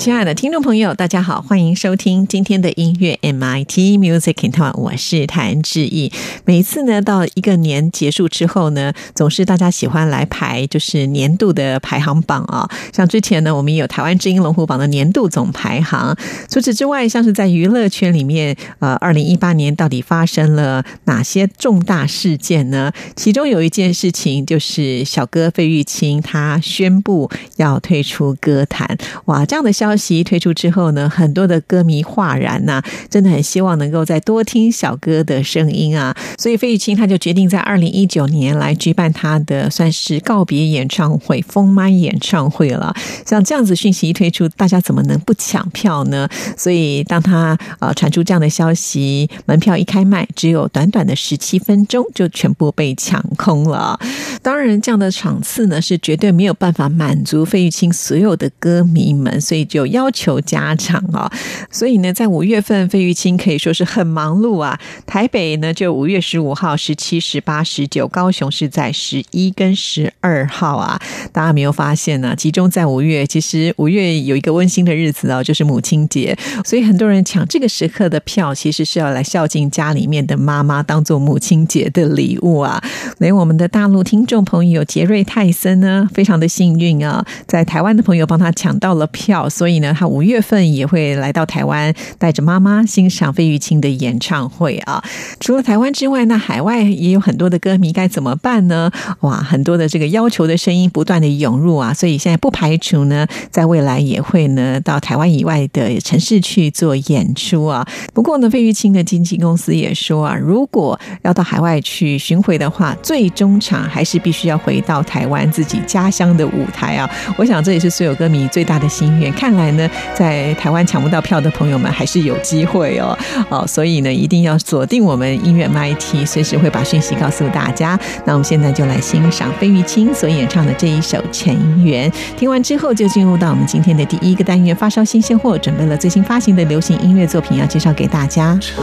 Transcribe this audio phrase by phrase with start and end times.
[0.00, 6.10] 亲爱的听众朋友，大家好，欢迎收听今天的音乐 MIT Music in Taiwan，我是谭志毅。
[6.46, 12.66] 每次呢，到一个年结束之后呢，总是大家喜欢来排，就是年度的排行榜啊。
[12.94, 16.16] 像之前呢，我们也有台湾知音龙虎榜的年度总排行。
[16.48, 22.90] 除此之外，像是在娱乐圈里面，呃，二零一八年到底发生了哪些重大事件呢？
[23.16, 28.96] 其中有一件事情就是小哥费玉清他宣布要退出歌坛。
[29.26, 36.16] 哇，这样的消消息推出之后呢，很多的歌迷哗然呐，真的很希望能够再多听小哥的声音啊。
[36.38, 42.94] 所以费玉清他就决定在二零一九年来举办他的算是告别演唱会、封麦演唱会了。
[43.26, 46.28] 像这样子讯息一推出，大家怎么能不抢票呢？
[46.56, 53.98] 所以当他呃传出这样的消息，门票一开卖，只有短短的十七分钟就全部被抢空了。
[54.40, 59.79] 当然，这样的场次呢是绝对没有办法满足费玉清所有的歌迷们，所以就。
[59.80, 61.30] 有要求加长啊，
[61.70, 64.78] 所以呢，在五月份，费玉清可以说是很忙碌啊。
[65.06, 71.00] 台北呢，就五月十五号、十七、十八、十九；高雄是在十一跟十二号啊。
[71.32, 72.36] 大家没有发现呢？
[72.36, 82.82] 集中在五月，其实五月有一个温馨的日子哦，就是母亲节，所以很多人抢这个时刻的票，其实是要来孝敬家里面的妈妈，当做母亲节的礼物啊。
[83.18, 89.69] 连我们的大陆听众朋友杰瑞泰森呢，非常的幸运啊，在台湾的朋友帮他抢到了票，所以。
[89.70, 95.00] 所以呢，他五月份也会来到台湾，带着妈妈欣赏费玉清的演唱会啊。
[95.38, 98.90] 除了台湾之外，那海外也有很多的歌迷，该怎么办呢？
[99.20, 101.94] 哇，很多的这个要求的声音不断的涌入啊。
[101.94, 107.86] 所以现在不排除呢，在未来也会呢到台湾以外的城市去做演出啊。
[108.12, 117.08] 不过呢，费玉清的经纪公司也说啊，如果要到海外去巡回的话，最终场还是必须要回到台湾自己家乡的舞台啊。
[117.38, 119.30] 我想这也是所有歌迷最大的心愿。
[119.30, 119.59] 看。
[119.60, 123.16] 来呢，在台湾抢不到票的朋友们还是有机会哦，
[123.50, 127.98] 哦，所以呢，一定要锁定我们音乐 MIT，随时会把讯息告诉大家。
[128.24, 132.10] 那我们现在就来欣赏费玉清所演唱的这一首《尘缘》。
[132.38, 138.58] 听完之后，就进入到我们今天的第一个单元——发烧新鲜货，准备了最新发行的流行音乐作品要介绍给大家。
[138.60, 138.82] 尘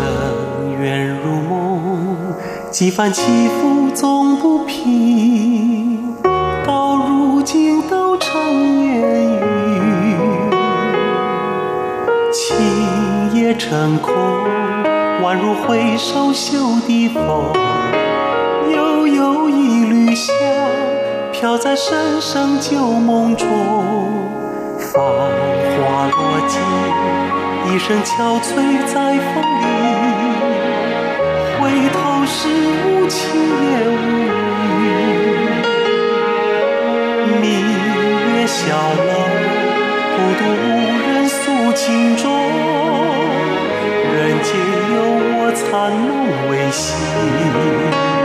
[0.79, 2.35] 缘如梦，
[2.71, 6.13] 几番起伏总不平，
[6.66, 8.39] 到如今都成
[9.01, 9.26] 烟
[13.57, 14.13] 成空，
[15.23, 17.51] 宛如挥手袖的风。
[18.72, 20.31] 悠悠一缕香，
[21.31, 23.47] 飘在深深旧梦中。
[24.78, 26.62] 繁花落尽，
[27.66, 29.66] 一声憔悴在风里。
[31.59, 32.47] 回头时，
[32.85, 33.97] 无情也无
[34.69, 34.79] 语。
[37.41, 37.46] 明
[38.35, 39.09] 月小楼，
[40.16, 40.66] 孤独无
[41.01, 41.17] 人。
[41.28, 42.25] 诉情衷，
[44.43, 44.51] 皆
[44.93, 45.01] 有
[45.37, 48.16] 我残梦未醒。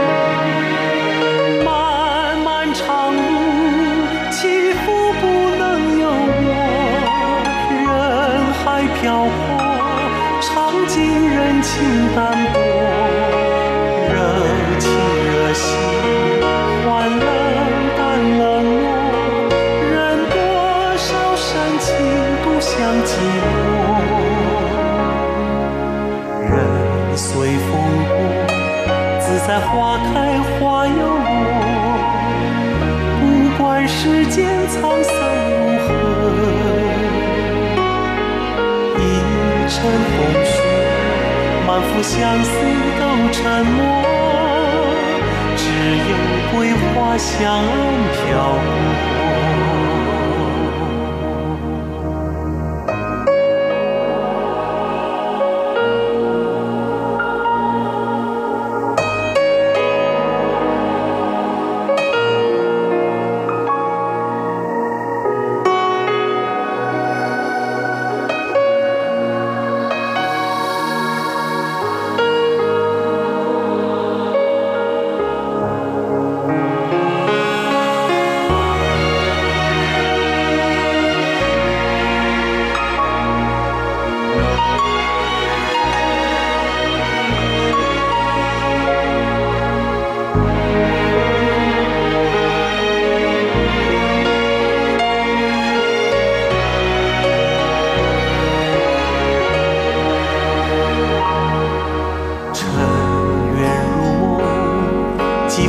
[47.39, 47.65] 香
[48.11, 49.12] 飘。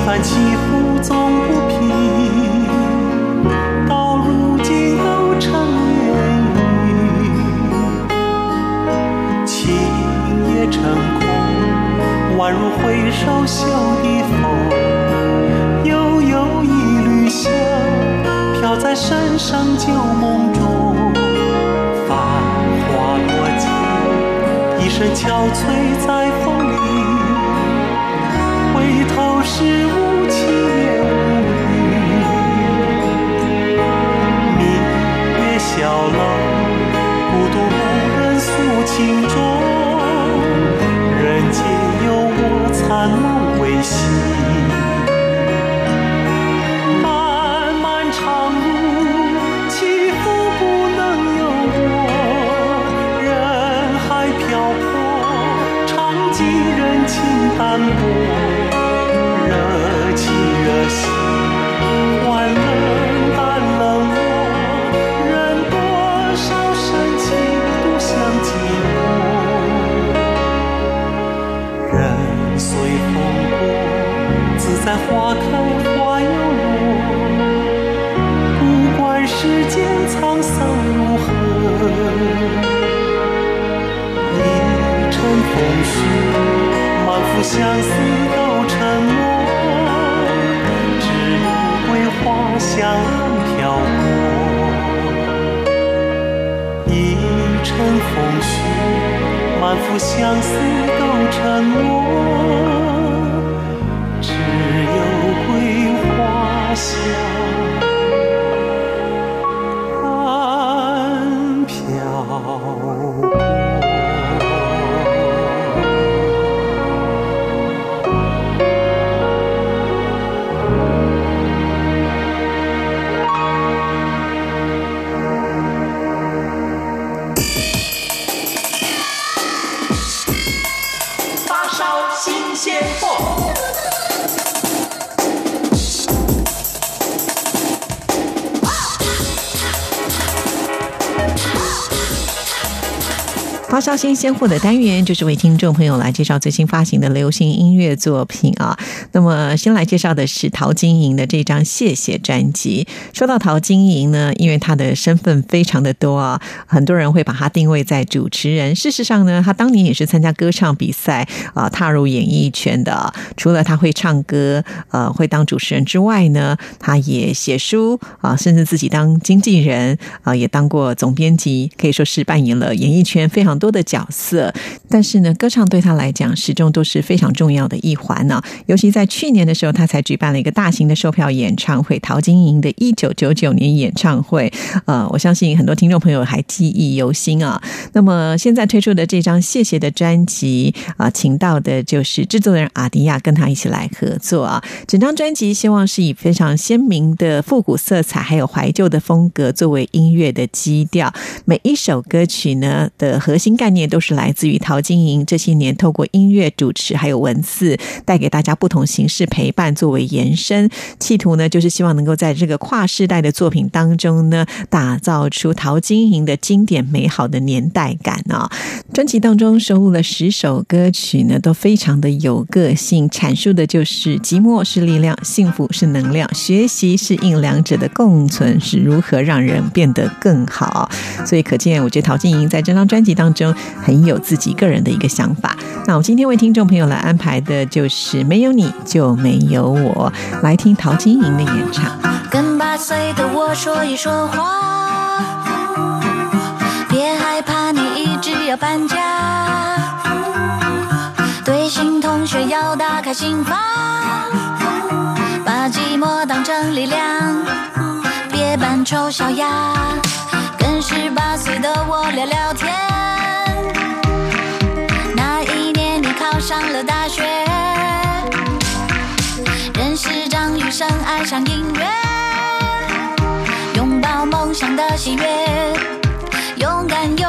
[0.04, 1.16] 番起伏总
[1.46, 2.68] 不平。
[3.88, 5.50] 到如今都成
[6.04, 6.12] 烟
[6.86, 6.90] 雨，
[9.46, 9.56] 情
[10.54, 10.82] 也成
[11.20, 11.26] 空，
[12.38, 13.64] 宛如挥手袖
[14.02, 14.32] 底风。
[15.84, 16.66] 悠悠一
[17.06, 17.50] 缕香，
[18.60, 20.94] 飘在深深旧梦中。
[22.06, 22.14] 繁
[22.90, 23.64] 华落尽，
[24.84, 25.56] 一身憔悴
[26.06, 26.23] 在。
[43.06, 44.33] 我残梦
[80.14, 80.54] 沧桑
[80.86, 81.24] 如何，
[84.38, 84.40] 一
[85.10, 85.16] 尘
[85.50, 85.52] 风
[85.82, 85.92] 絮，
[87.04, 87.52] 满腹相
[87.82, 87.90] 思
[88.34, 88.36] 都
[88.68, 88.72] 沉
[89.02, 89.12] 默。
[91.00, 91.02] 只
[91.44, 91.46] 有
[91.86, 91.88] 桂
[92.20, 92.24] 花
[92.58, 93.14] 香暗
[93.50, 93.52] 飘
[93.98, 94.06] 过，
[96.86, 96.94] 一
[97.64, 98.44] 尘风絮。
[99.60, 100.48] 满腹相思
[100.98, 101.82] 都沉默，
[143.74, 148.78] 发烧新鲜货的单元，就是为听众朋友来介绍最新发行的流行音乐作品啊。
[149.10, 152.86] 那么，先来介绍的是陶晶莹的这张《谢谢》专辑。
[153.12, 158.76] 说到陶晶莹呢，因为她的身份非常的多啊，很多人会把她定位在主持人。
[158.76, 163.12] 事实上呢，她当年也是参加歌唱比赛啊，踏入演艺圈的。
[163.36, 164.62] 除了她会唱歌，
[164.92, 174.52] 呃，会当主持人之外呢，她也写书啊，甚至自己当经纪人啊，也当过总编辑，可以说是扮演了演艺圈非常多多的角色。
[174.90, 184.52] 但是呢，歌唱对他来讲始终都是非常重要的一环呢、尤其在去年的时候，他才举办了一个大型的售票演唱会——陶晶莹的一九九九年演唱会。
[184.84, 187.60] 呃，我相信很多听众朋友还记忆犹新啊。
[187.94, 194.62] 那么现在推出的这张《谢谢》的专辑啊、请到的就是制作人阿迪亚，跟他一起来合作啊。
[194.86, 201.12] 整张专辑希望是以非常鲜明的复古色彩，还有怀旧的风格作为音乐的基调。
[201.46, 218.50] 每一首歌曲呢的核心概念都是来自于陶晶莹这些年透过音乐主持还有文字，带给大家不同形式陪伴作为延伸，企图呢就是希望能够在这个跨世代的作品当中呢，打造出陶晶莹的经典美好的年代感啊、
[218.92, 230.88] 专辑当中收录了十首歌曲呢，都非常的有个性，阐述的就是寂寞是力量，幸福是能量，学习是应两者的共存，是如何让人变得更好。
[231.26, 233.43] 所以可见，我觉得陶晶莹在这张专辑当中
[233.82, 235.56] 很有自己个人的一个想法。
[235.86, 241.84] 那我今天为听众朋友来安排的就是“没有你就没有我”，来听陶晶莹的演唱。
[242.30, 245.20] 跟八岁的我说一说话，
[246.88, 248.96] 别害怕，你一直要搬家。
[251.44, 253.58] 对新同学要打开心房，
[255.44, 256.98] 把寂寞当成力量，
[258.32, 259.74] 别扮丑小鸭，
[260.58, 263.13] 跟十八岁的我聊聊天。
[266.46, 267.22] 上了大学。
[269.72, 271.86] 认识张雨生，爱上音乐，
[273.76, 275.72] 拥抱梦想的喜悦，
[276.56, 277.26] 勇敢又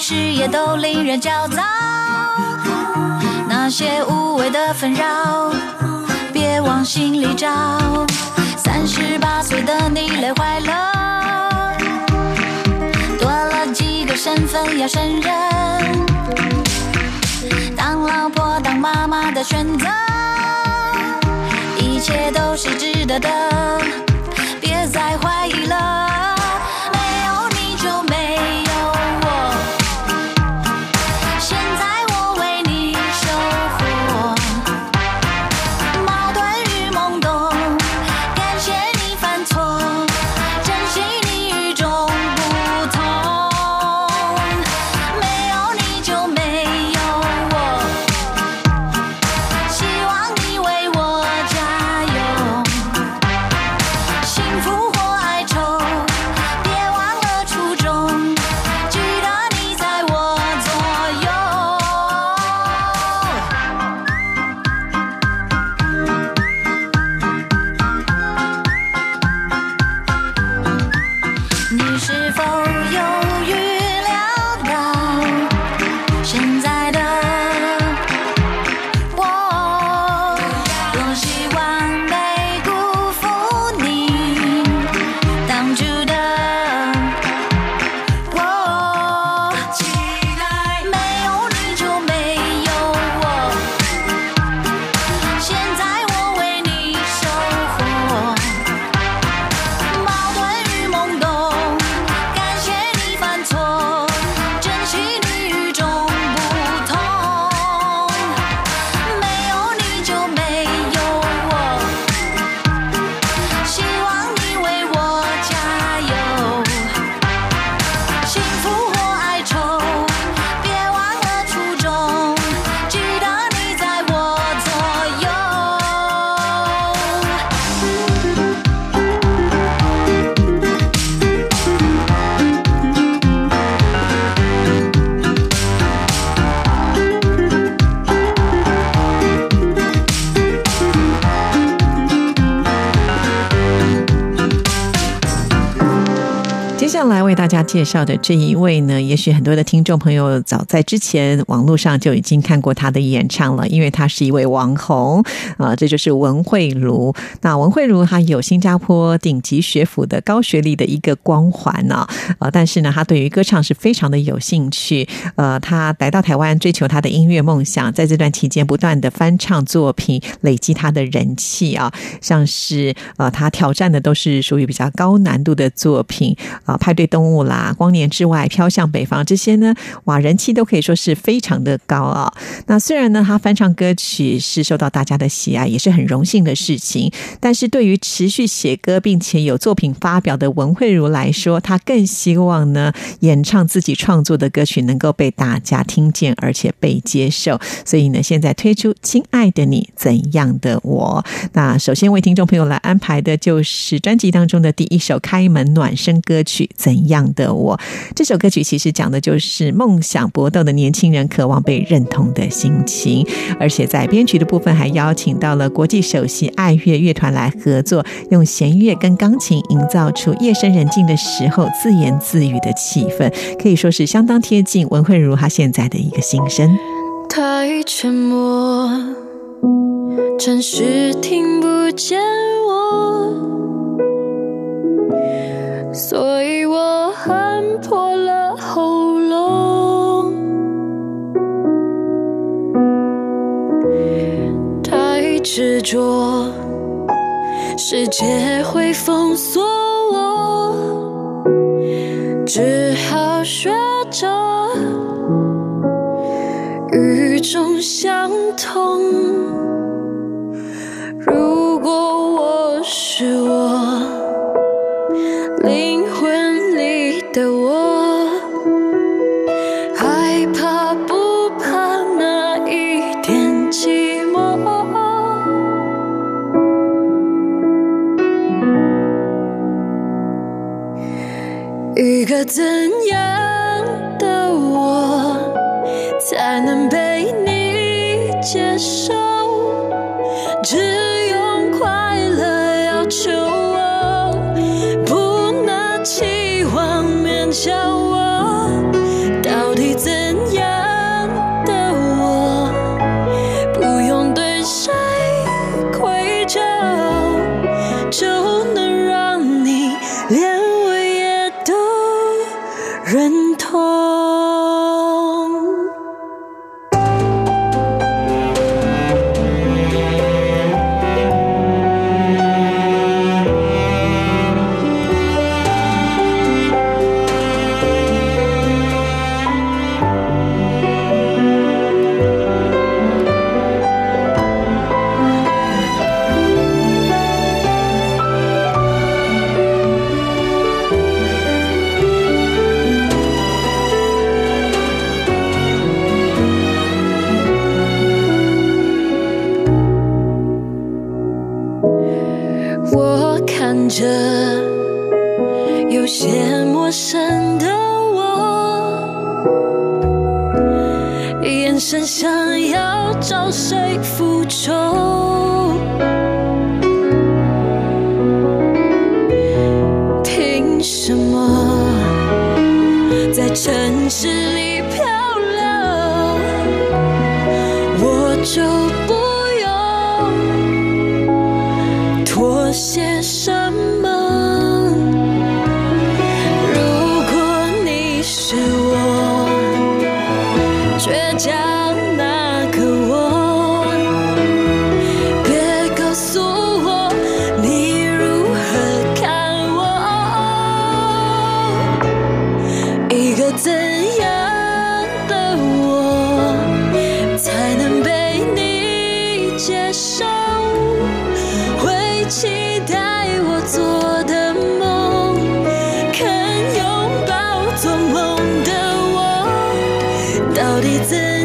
[0.00, 1.62] 事业都令人焦躁，
[3.46, 5.52] 那些无谓的纷扰，
[6.32, 7.46] 别往心里找。
[8.56, 11.76] 三十八岁的你累坏了，
[13.18, 15.30] 多了几个身份要胜任。
[17.76, 19.86] 当老婆、当妈妈的选择，
[21.78, 23.28] 一切都是值得的，
[24.62, 26.39] 别再怀疑了。
[147.50, 155.22] 家介绍的这一位呢，也许很多的听众朋友早在之前网络上就已经看过他的演唱了，因为他是一位网红
[155.58, 157.12] 啊、这就是文慧茹。
[157.40, 162.06] 那文慧茹她有新加坡顶级学府的高学历的一个光环呢、
[162.38, 165.08] 啊，但是呢，她对于歌唱是非常的有兴趣。
[165.34, 182.32] 呃，她来到台湾追求她的音乐梦想，在这段期间不断的翻唱作品，累积她的人气啊，像是呃，她挑战的都是属于比较高难度的作品啊、派对动物啦、光年之外、飘向北方这些呢，哇，人气都可以说是非常的高啊。
[182.66, 197.60] 那虽然呢，他翻唱歌曲是受到大家的喜爱，也是很荣幸的事情，但是对于持续写歌并且有作品发表的文慧茹来说，她更希望呢，演唱自己创作的歌曲能够被大家听见，而且被接受。
[197.84, 201.24] 所以呢，现在推出《亲爱的你怎样的我》。
[201.52, 207.76] 那首先为听众朋友来安排的就是专辑当中的第一首开门暖身歌曲《怎样的我》。
[208.14, 213.26] 这首歌曲其实讲的就是梦想搏斗的年轻人渴望被认同的心情，
[213.58, 223.32] 而且在编曲的部分还邀请到了国际首席爱乐乐团来合作，用弦乐跟钢琴营造出夜深人静的时候自言自语的气氛，
[223.62, 226.68] 可以说是相当贴近文慧茹她现在的一个心声。
[227.28, 228.90] 太沉默，
[230.38, 232.18] 暂时听不见
[232.68, 233.32] 我，
[235.94, 236.39] 所
[245.52, 246.46] 执着，
[247.76, 249.60] 世界会封锁
[250.12, 251.42] 我，
[252.46, 253.68] 只好学
[254.12, 254.28] 着。
[256.92, 259.39] 与众相同。
[282.40, 282.99] 一个
[420.80, 421.39] 底怎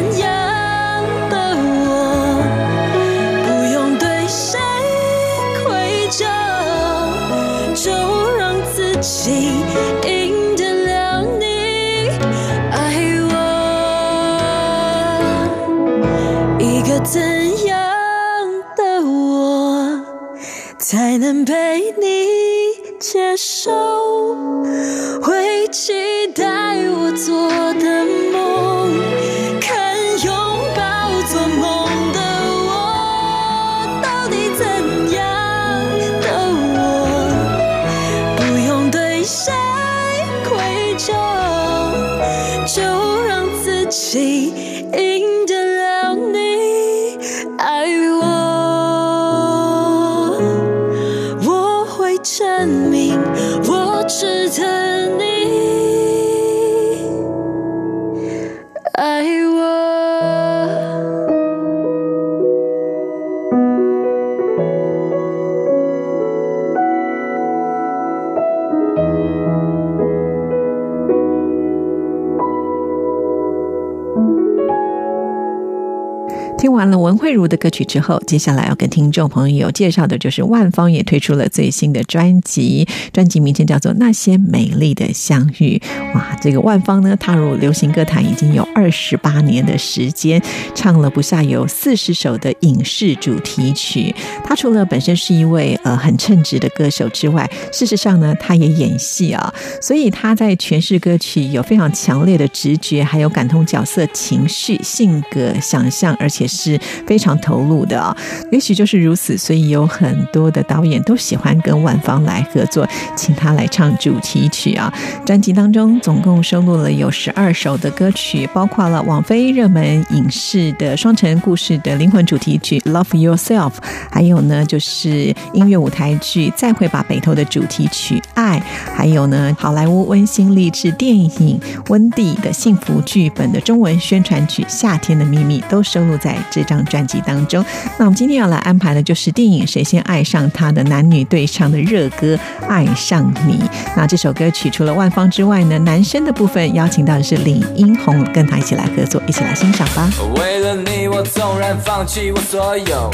[77.26, 85.76] 慧茹的歌曲之后，接下来要跟听众朋友介绍的就是万芳也推出了最新的专辑，专辑名称叫做《那些美丽的相遇》。
[86.14, 90.40] 哇，这个万芳呢，踏入流行歌坛已经有二十八年的时间，
[90.72, 94.14] 唱了不下有四十首的影视主题曲。
[94.44, 108.14] 她除了本身是一位呃很称职的歌手之外，事实上呢，她也演戏啊，所以她在诠释歌曲有非常强烈的直觉，还有感同角色情绪、性格、想象，而且是非非常投入的啊。
[108.52, 114.92] 也许就是如此，所以有很多的导演都喜欢跟万芳来合作，请他来唱主题曲啊。
[115.24, 123.70] 专辑当中总共收录了有十二首的歌曲，包括了网飞热门影视的双城故事的灵魂主题曲《Love Yourself》，
[124.10, 128.60] 还有呢就是音乐舞台剧《再会吧北投》的主题曲《爱》，
[128.94, 137.64] 还有呢好莱坞温馨励志电影《温蒂的幸福剧本》的中文宣传曲《夏天的秘密》都收录在这张专辑当中。
[137.98, 142.34] 那我们今天要来安排的就是电影《谁先爱上他》的男女对唱的热歌
[142.68, 143.58] 《爱上你》。
[143.96, 150.10] 那这首歌曲除了万芳之外呢，男生的部分邀请到的是李英宏，跟他一起来合作，一起来欣赏吧。
[150.36, 153.10] 为了你，我纵然放弃我所有，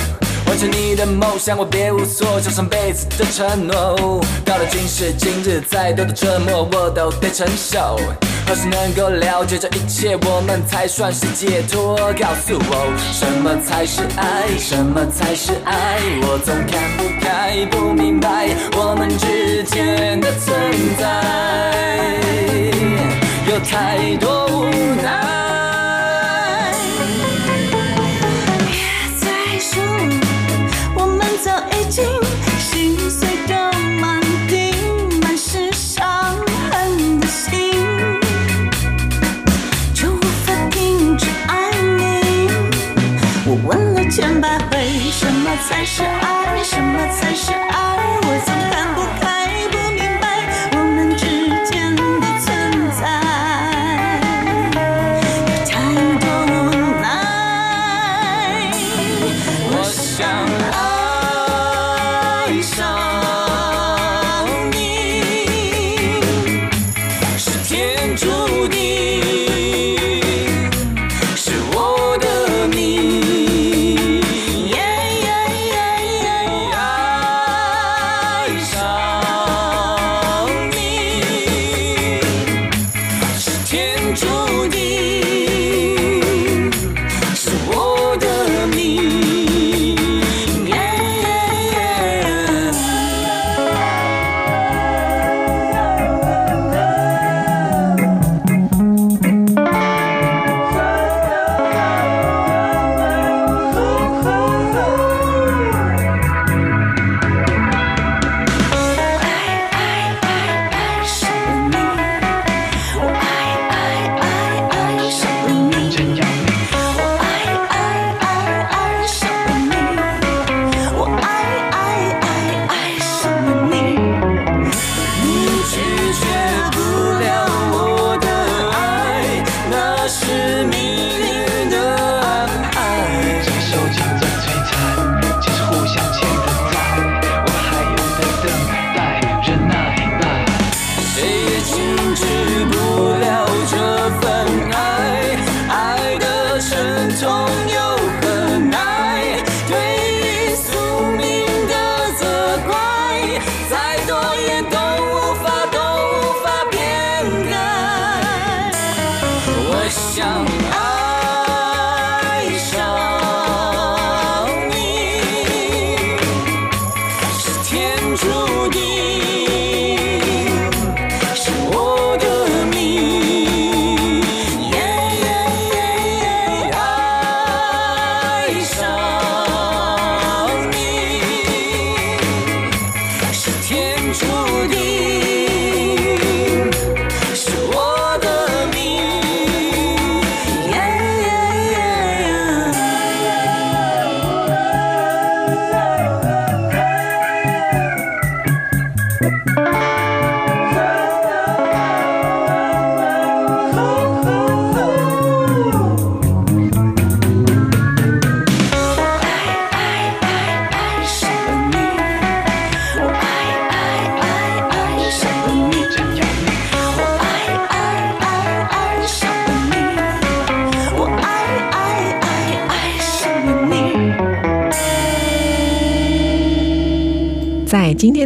[0.47, 4.25] 完成你的梦想，我别无所求，上辈子的承诺。
[4.45, 7.99] 到了今时今日，再多的折磨我都得承受。
[8.47, 11.97] 何时能够了解这一切，我们才算是解脱？
[12.21, 14.49] 告诉我，什么才是爱？
[14.59, 15.99] 什么才是爱？
[16.23, 20.53] 我总看不开，不明白我们之间的存
[20.99, 21.07] 在，
[23.51, 24.69] 有太多无
[25.03, 25.09] 奈。
[28.69, 28.77] 别
[29.19, 29.83] 再说，
[30.95, 32.05] 我们早已经
[45.69, 46.63] 才是爱？
[46.65, 48.19] 什么才是爱？
[48.23, 49.01] 我总看不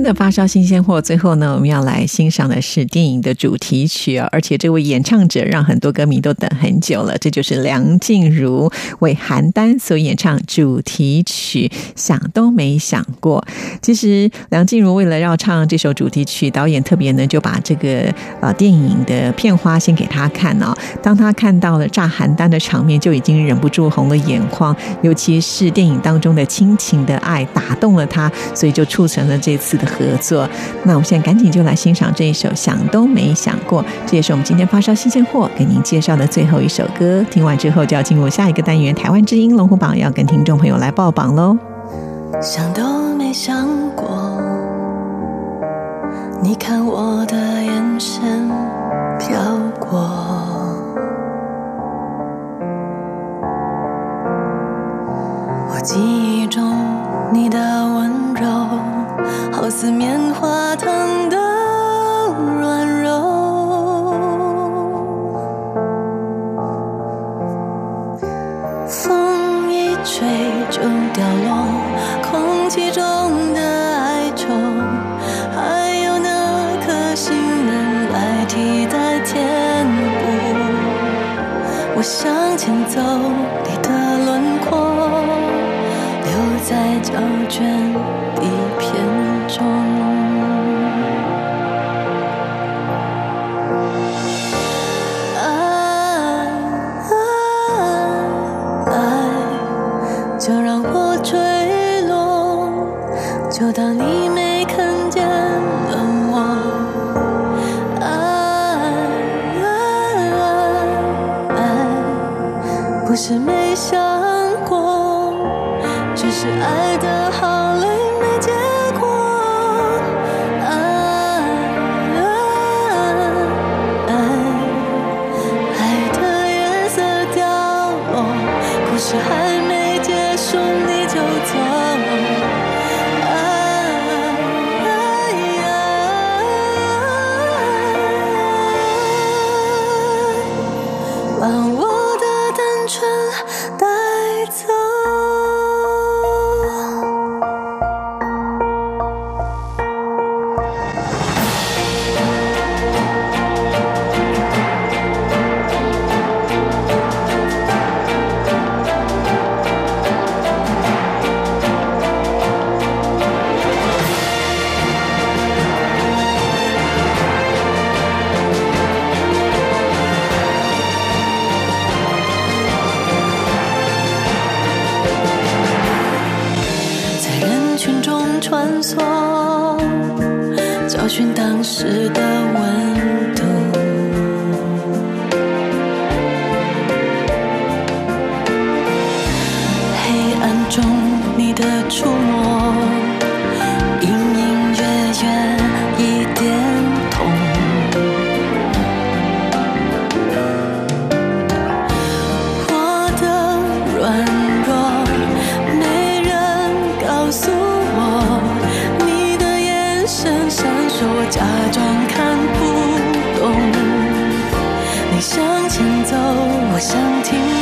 [0.07, 13.43] 的发烧新鲜货，最后呢，我们要来欣赏的是电影的主题曲啊，而且这位演唱者让很多歌迷都等很久了，这就是梁静茹为邯郸所演唱主题曲，想都没想过。
[13.81, 20.77] 其实梁静茹为了要唱这首主题曲，导演特别呢就把这个呃电影的片花先给他看哦。
[21.03, 30.26] 当他看到了炸邯郸的场面，就已经忍不住红了眼眶，尤其是电影当中的亲情的爱打动了他，所以就促成了这次的合作。
[30.85, 37.25] 那我们现在赶紧就来欣赏这一首《想都没想过》，这也是我们今天发烧新鲜货给您介绍的最后一首歌。
[37.31, 41.57] 听完之后就要进入下一个单元——台湾之音龙虎榜，要跟听众朋友来报榜喽。
[42.41, 42.83] 想都
[43.17, 44.41] 没想过，
[46.43, 48.51] 你看我的眼神
[49.19, 49.39] 飘
[49.81, 49.99] 过，
[55.71, 56.77] 我记忆中
[57.33, 58.47] 你的温柔，
[59.53, 61.37] 好似棉花糖的
[62.61, 63.07] 软柔。
[68.87, 70.27] 风一吹
[70.71, 70.81] 就
[71.13, 71.67] 掉落，
[72.31, 73.03] 空气中
[73.55, 74.47] 的哀愁，
[75.55, 77.35] 还有那颗心
[77.67, 80.25] 能来替代填补。
[81.97, 83.01] 我向前走，
[83.65, 83.89] 你的
[84.25, 84.69] 轮廓
[86.25, 86.31] 留
[86.65, 87.13] 在胶
[87.49, 87.57] 卷
[89.49, 89.96] 中。
[216.77, 217.56] 我想听。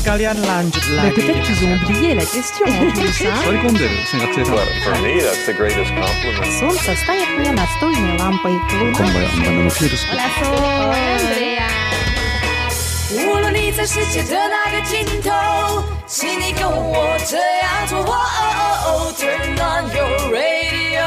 [0.00, 1.14] sekalian lanjut Mais lagi.
[1.20, 3.34] peut-être qu'ils ont oublié la question en plus, hein
[4.84, 6.50] For me, that's the greatest compliment.
[6.58, 8.52] Солнце станет мне настольной лампой.
[8.80, 9.06] Луна
[13.18, 15.30] 无论你在世界的哪个尽头，
[16.06, 17.98] 请你跟我这样做。
[18.00, 18.52] 哦哦
[18.84, 21.06] 哦，Turn on your radio。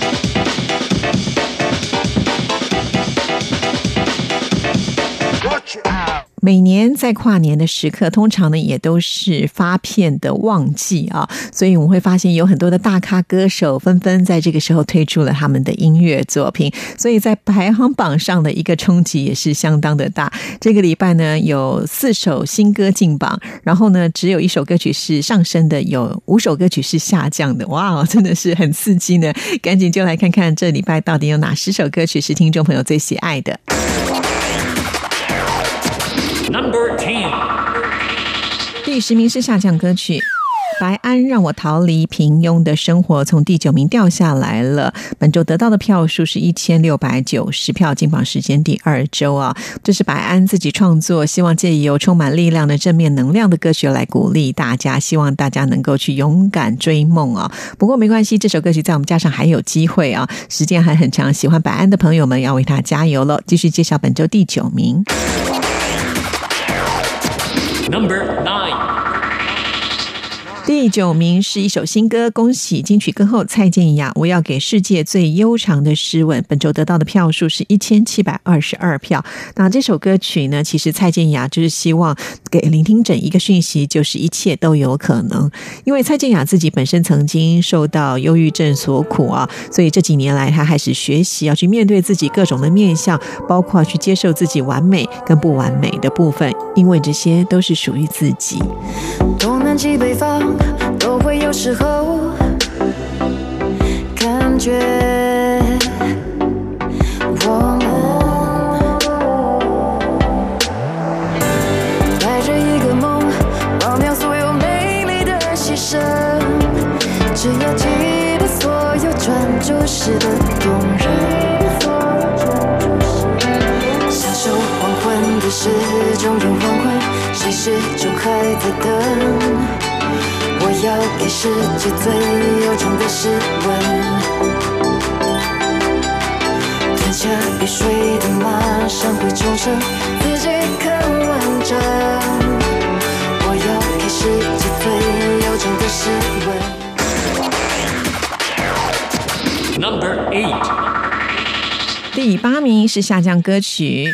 [6.43, 20.33] 每年在跨年的时刻，通常呢也都是发片的旺季啊，所以我们会发现有很多的大咖歌手纷纷在这个时候推出了他们的音乐作品，所以在排行榜上的一个冲击也是相当的大。
[20.59, 29.31] 这个礼拜呢有四首新歌进榜，然后呢只有一首歌曲是上升的，有五首歌曲是下降的，哇，真的是很刺激呢！
[29.61, 33.59] 赶紧就来看看这礼拜到底有哪十首歌曲是听众朋友最喜爱的。
[36.51, 37.31] Number Ten。
[38.83, 40.19] 第十名是下降歌曲。
[40.81, 44.93] 白安让我逃离平庸的生活，从第九名掉下来了。
[45.17, 49.55] 本周得到的票数是一千六百九十票，进榜时间第二周啊。
[49.81, 57.49] 这是白安自己创作，希望借由充满力量的正面能量的歌曲来鼓励大家，希望大家能够去勇敢追梦啊。
[57.77, 61.33] 不过没关系，这首歌曲在我们加上还有机会啊，时间还很长。
[61.33, 63.41] 喜欢白安的朋友们要为他加油了！
[63.47, 65.01] 继续介绍本周第九名。
[67.89, 69.00] Number 9.
[70.63, 74.11] 第九名是一首新歌，恭喜金曲歌后蔡健雅！
[74.15, 76.43] 我要给世界最悠长的诗吻。
[76.47, 79.23] 本周得到的票数是一千七百二十二票。
[79.55, 82.15] 那这首歌曲呢，其实蔡健雅就是希望
[82.49, 85.49] 给聆听者一个讯息，就是一切都有可能。
[85.83, 98.59] 因为蔡健雅自己本身曾经受到忧郁症所苦啊，所以这几年来她开始学习要去面对自己各种的面相，包括去接受自己完美跟不完美的部分，因为这些都是属于自己。
[99.71, 100.53] 南极北方
[100.99, 102.19] 都会有时候
[104.13, 104.77] 感觉
[107.39, 107.87] 我们
[112.19, 113.23] 带着一个梦，
[113.85, 115.97] 忘掉所有美丽的牺牲，
[117.33, 117.87] 只要记
[118.39, 120.27] 得所有专注时的
[120.59, 121.07] 动人。
[124.09, 125.69] 享受黄昏的时
[126.19, 126.91] 钟有黄昏，
[127.33, 128.29] 谁始终还
[128.59, 128.87] 在等。
[130.63, 132.05] 我要给世界最
[132.65, 133.19] 悠长的诗
[133.65, 133.69] 吻。
[136.97, 137.27] 吞下
[137.59, 137.79] 雨水
[138.19, 139.75] 的马上会重生，
[140.21, 140.47] 自己
[140.79, 140.87] 更
[141.27, 141.31] 完
[141.65, 141.69] 整。
[143.43, 144.19] 我要给世
[144.59, 144.85] 界最
[145.47, 145.99] 悠长的诗
[146.45, 146.49] 吻。
[149.79, 150.61] Number eight.
[152.13, 154.13] 第八名是下降歌曲。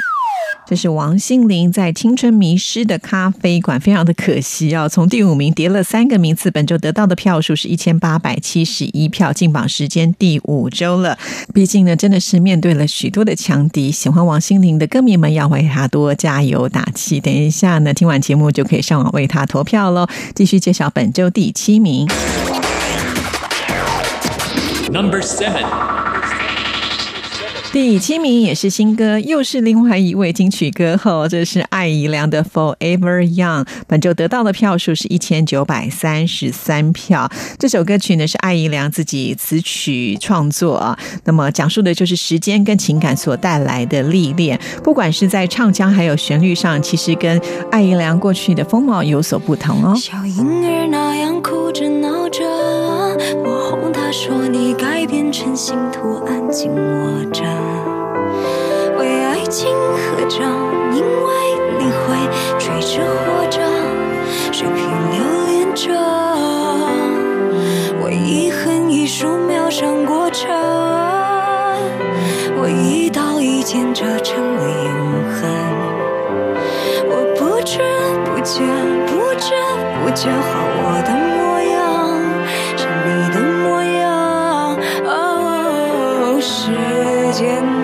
[0.69, 4.85] 这是王心凌在《青春迷失的咖啡馆》，非常的可惜啊！
[4.85, 11.17] 从第五名跌了三个名次，本周得到的票数是一千八百七十一票，进榜时间第五周了。
[11.53, 17.21] 毕竟呢，真的是面对了许多的强敌，喜欢王心凌的歌迷们要为她多加油打气。
[17.21, 20.05] 等一下呢，听完节目就可以上网为她投票喽。
[20.35, 22.05] 继续介绍本周第七名。
[24.91, 26.06] Number seven.
[27.77, 33.63] 第七名也是新歌，又是另外一位金曲歌后，这是艾怡良的《Forever Young》。
[33.85, 37.29] 本周得到的票数是一千九百三十三票。
[37.59, 44.59] 这首歌曲呢是艾怡良自己词曲创作啊，那么讲述的就是时间跟情感所带来的历练。
[44.83, 49.95] 不管是在唱腔还有旋律上，其实跟艾怡良过去的风貌有所不同哦。
[49.95, 52.43] 小婴儿那样哭着闹着，
[54.07, 57.43] 他说你该变成星图安静握着，
[58.97, 60.39] 为爱情合掌，
[60.95, 61.33] 因为
[61.77, 62.15] 你会
[62.57, 63.59] 追着活着，
[64.53, 64.79] 水平
[65.11, 65.91] 留恋着，
[68.05, 70.47] 为遗恨一竖描上过程，
[72.61, 74.95] 为一刀一剑折成了永
[75.33, 75.49] 恒。
[77.09, 77.79] 我不知
[78.23, 78.63] 不觉，
[79.05, 79.51] 不知
[79.99, 81.75] 不觉，好我的模样
[82.77, 83.36] 是你的
[87.37, 87.76] 间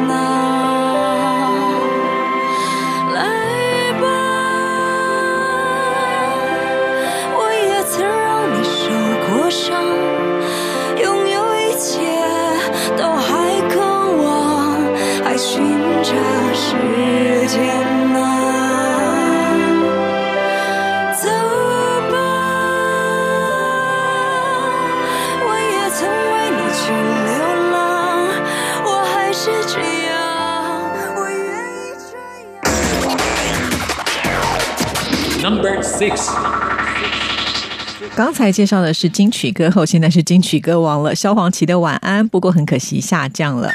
[38.16, 41.16] 刚才介绍的是金曲歌后，现在是金曲歌王了。
[41.16, 43.70] 萧煌奇的《晚安》，不过很可惜下降了。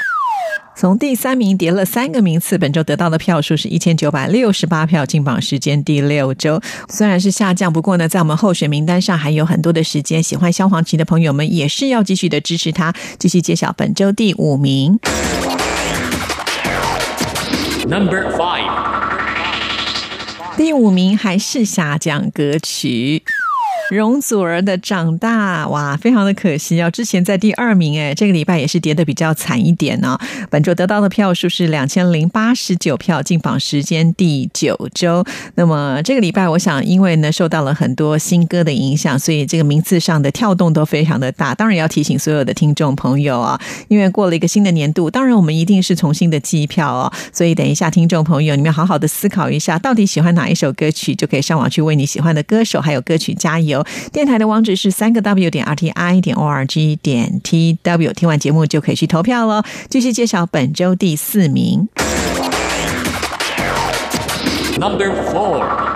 [0.75, 6.61] 从第三名跌了三个名次，本周得到的票数是一千九百六十八票，进榜时间第六周。
[6.87, 10.23] 虽然是下降，不过呢，在我们候选名单上还有很多的时间。
[10.23, 12.93] 喜欢萧煌奇的朋友们也是要继续的支持他。
[13.17, 14.97] 继续揭晓本周第五名。
[17.85, 19.08] Number five.
[20.59, 23.23] 第五名还是下降歌曲。
[23.89, 26.89] 容祖儿的长大，哇，非常的可惜哦。
[26.91, 30.17] 之前在第二名，哎，这个礼拜也是跌的比较惨一点呢、
[30.51, 35.25] 本周得到的票数是两千零八十九票，进榜时间第九周。
[35.55, 41.55] 那么这个礼拜，我想因为呢受到了很多新歌的影响，所以这个名次上的跳动都非常的大。
[41.55, 47.11] 当然要提醒所有的听众朋友啊，因为过了一个新的年度，当然我们一定是重新的计票哦。
[47.33, 53.78] 所以等一下，听众朋友，你们好好的思考一下，到底喜欢哪一首歌曲，就可以上网去为你喜欢的歌手还有歌曲加油。
[54.11, 59.63] 电台的网址是三个 W 点 R T I 点 O R G 点 T W，听完节目就可以去投票了。
[59.89, 61.87] 继续揭晓本周第四名。
[64.79, 65.88] Number four.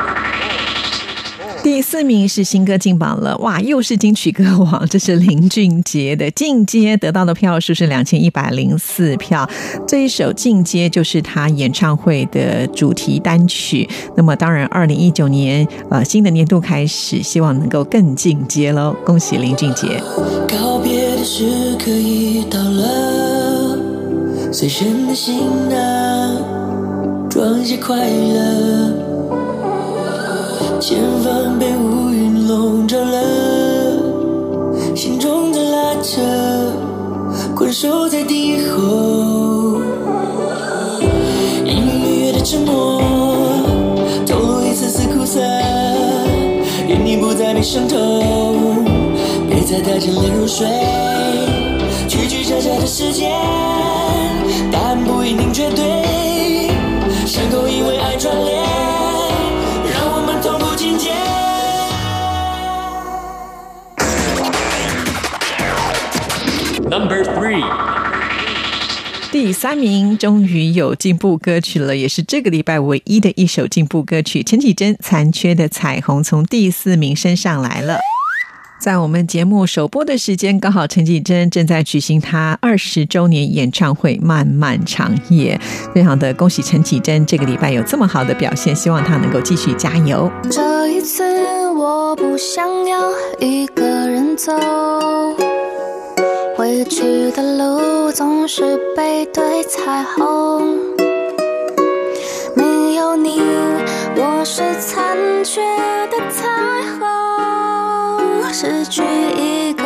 [1.64, 9.50] 第四名是新歌进榜了，哇，又是金曲歌王，这是林俊杰的《进阶》，得到的票数是两千一百零四票。
[9.88, 13.90] 这一首《进阶》就是他演唱会的主题单曲。
[14.18, 18.94] 那么，当然，二零一九年呃新的年度开始，希望能够更进阶喽！
[19.06, 19.88] 恭喜林俊杰。
[20.50, 23.80] 告别的时刻已到了，
[24.52, 29.13] 随身的行囊装些快乐，
[30.86, 33.96] 前方被乌云笼罩了，
[34.94, 36.20] 心中的拉扯
[37.56, 39.80] 困守在地后，
[41.64, 43.02] 隐隐约约的沉默，
[44.28, 45.40] 透露一丝丝苦涩，
[46.86, 48.84] 愿你不再没伤痛。
[49.50, 50.68] 别再带着泪入睡，
[52.10, 53.32] 曲曲折折的世界，
[66.94, 67.64] Number three，
[69.32, 74.44] 第三名终于有进步歌曲了，也是这个礼拜唯一的一首进步歌曲。
[74.44, 77.98] 陈绮贞《残缺的彩虹》从第四名升上来了。
[78.80, 85.60] 在我们节目首播的时间，刚好陈绮贞正在举行她二十周年演唱会《漫漫长夜》，
[85.96, 90.32] 非常的恭喜陈绮贞这个礼拜有这么好的表现，希望她能够继续加油。
[90.52, 91.24] 这一次
[91.72, 94.54] 我不想要一个人走，
[95.36, 95.53] 回
[96.94, 100.78] 去的路总是背对彩虹。
[102.54, 103.42] 没有你，
[104.16, 105.60] 我是残缺
[106.12, 106.48] 的彩
[107.00, 109.02] 虹，失去
[109.36, 109.84] 一个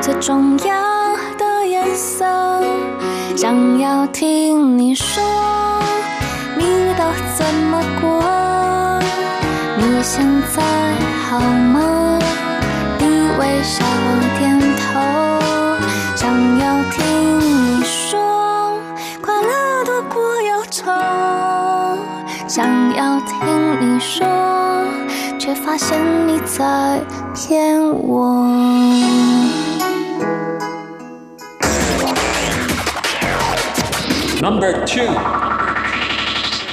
[0.00, 0.74] 最重要
[1.36, 2.24] 的颜色。
[3.36, 5.22] 想要听你说，
[6.56, 6.64] 你
[6.96, 7.04] 都
[7.36, 8.22] 怎么过？
[9.76, 10.24] 你现
[10.54, 10.62] 在
[11.28, 12.18] 好吗？
[12.98, 13.04] 你
[13.38, 13.84] 微笑
[24.16, 24.26] 说，
[25.38, 27.02] 却发现你在
[27.34, 28.46] 骗我。
[34.40, 35.10] Number two，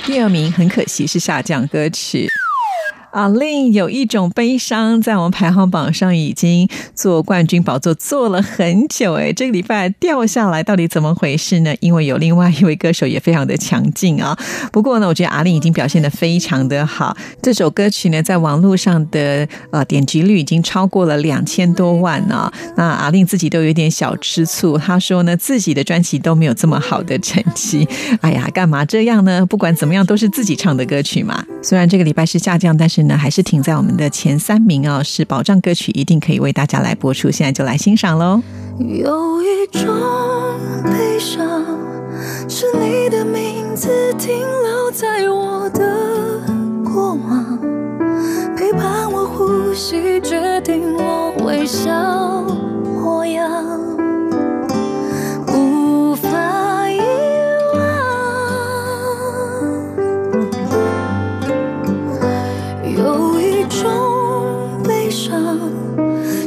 [0.06, 2.30] 第二名很可惜是下降歌曲。
[3.14, 11.76] 阿令有一种悲伤，在我们排行榜上已经坐冠军宝座坐了很久，哎，这个礼拜掉下来，到底怎么回事呢？
[11.80, 14.36] 因为有另外一位歌手也非常的强劲啊。
[14.72, 17.16] 不过呢，我觉得阿令已经表现的非常的好。
[17.39, 22.51] 这首歌曲呢，在网络上的呃点击率已经超过了两千多万啊。
[22.76, 27.88] 那阿令自己都有点小吃醋，他说呢，自己的专辑都没有这么好的成绩。
[28.22, 29.45] 哎呀，干嘛这样呢？
[29.45, 31.45] 不管怎么样，都是自己唱的歌曲嘛。
[31.61, 37.30] 虽然这个礼拜是下降，但是呢，还是停在我们的前三名哦，是保障歌曲，一定可以为大家来播出。
[37.30, 38.41] 现在就来欣赏喽。
[38.80, 39.93] 有一种
[40.84, 41.64] 悲伤，
[42.49, 46.41] 是你的名字停留在我的
[46.84, 47.60] 过往，
[48.56, 51.91] 陪伴我呼吸，决定我微笑
[52.84, 53.49] 模样，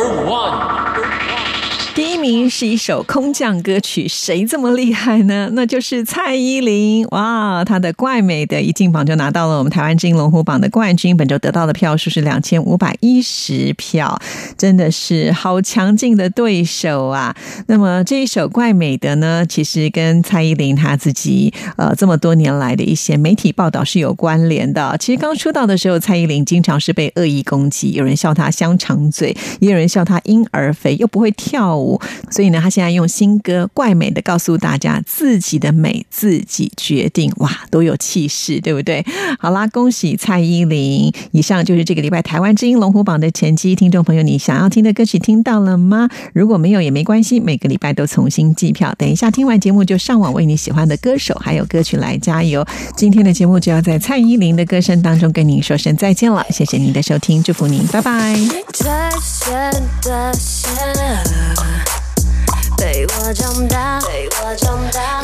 [0.00, 0.89] Number One。
[1.92, 5.50] 第一名是一首空降歌曲，谁这么厉害呢？
[5.52, 7.64] 那就是蔡依林哇！
[7.64, 14.18] 她的《怪美的》一进榜就拿到了我们台湾金龙虎榜的冠军，本周得到的票数是两千五百一十票，
[14.56, 17.34] 真的是好强劲的对手啊！
[17.66, 24.96] 那么这一首《怪美的》呢，其实跟蔡依林她自己呃这么多年来的一些媒体报道是有关联的。
[24.98, 31.76] 其实刚出道的时候，蔡依林经常是被恶意攻击，有人笑她香肠嘴，也有人笑她婴儿肥，又不会跳
[32.30, 39.04] 所以呢，他现在用新歌《怪美的》告诉大家，自己的美自己决定，哇，多有气势，对不对？
[39.38, 41.12] 好啦，恭喜蔡依林！
[41.32, 46.08] 以上就是这个礼拜台湾之音龙虎榜的前期听众朋友，你想要听的歌曲听到了吗？
[46.32, 48.94] 如果没有也没关系，每个礼拜都重新计票。
[48.98, 52.64] 等一下听完节目就上网为你喜欢的歌手还有歌曲来加油。
[52.96, 58.38] 今天的节目就要在蔡依林的歌声当中跟您说声再见了，谢谢您的收听，祝福您，拜拜。
[62.80, 65.20] 陪我长大，陪我长大。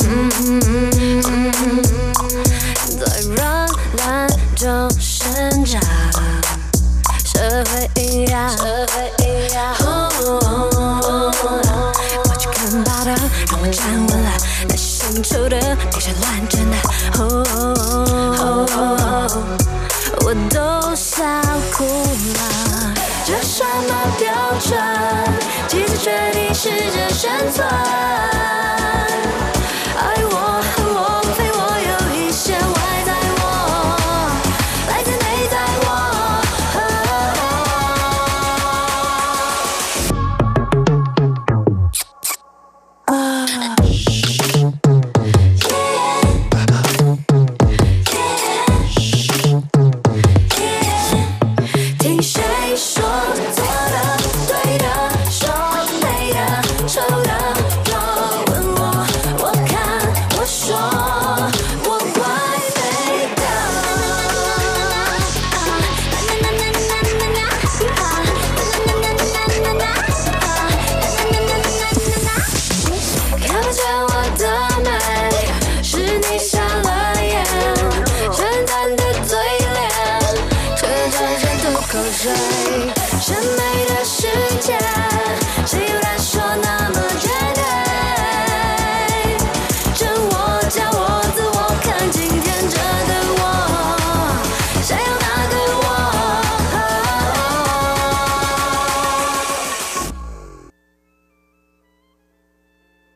[2.99, 5.81] 在软烂中生长，
[7.25, 9.73] 社会一样，社会一样。
[9.79, 13.09] Oh, oh, oh, oh, oh, oh, oh, 我去看巴德，
[13.49, 14.31] 让我站稳了，
[14.69, 15.57] 那深处的
[15.91, 16.77] 那些乱真的。
[17.17, 18.05] Oh, oh, oh,
[18.39, 19.43] oh, oh, oh,
[20.27, 21.25] 我都笑
[21.73, 22.93] 哭了，
[23.25, 24.29] 这什么标
[24.61, 24.77] 准？
[26.07, 27.67] 决定试着生存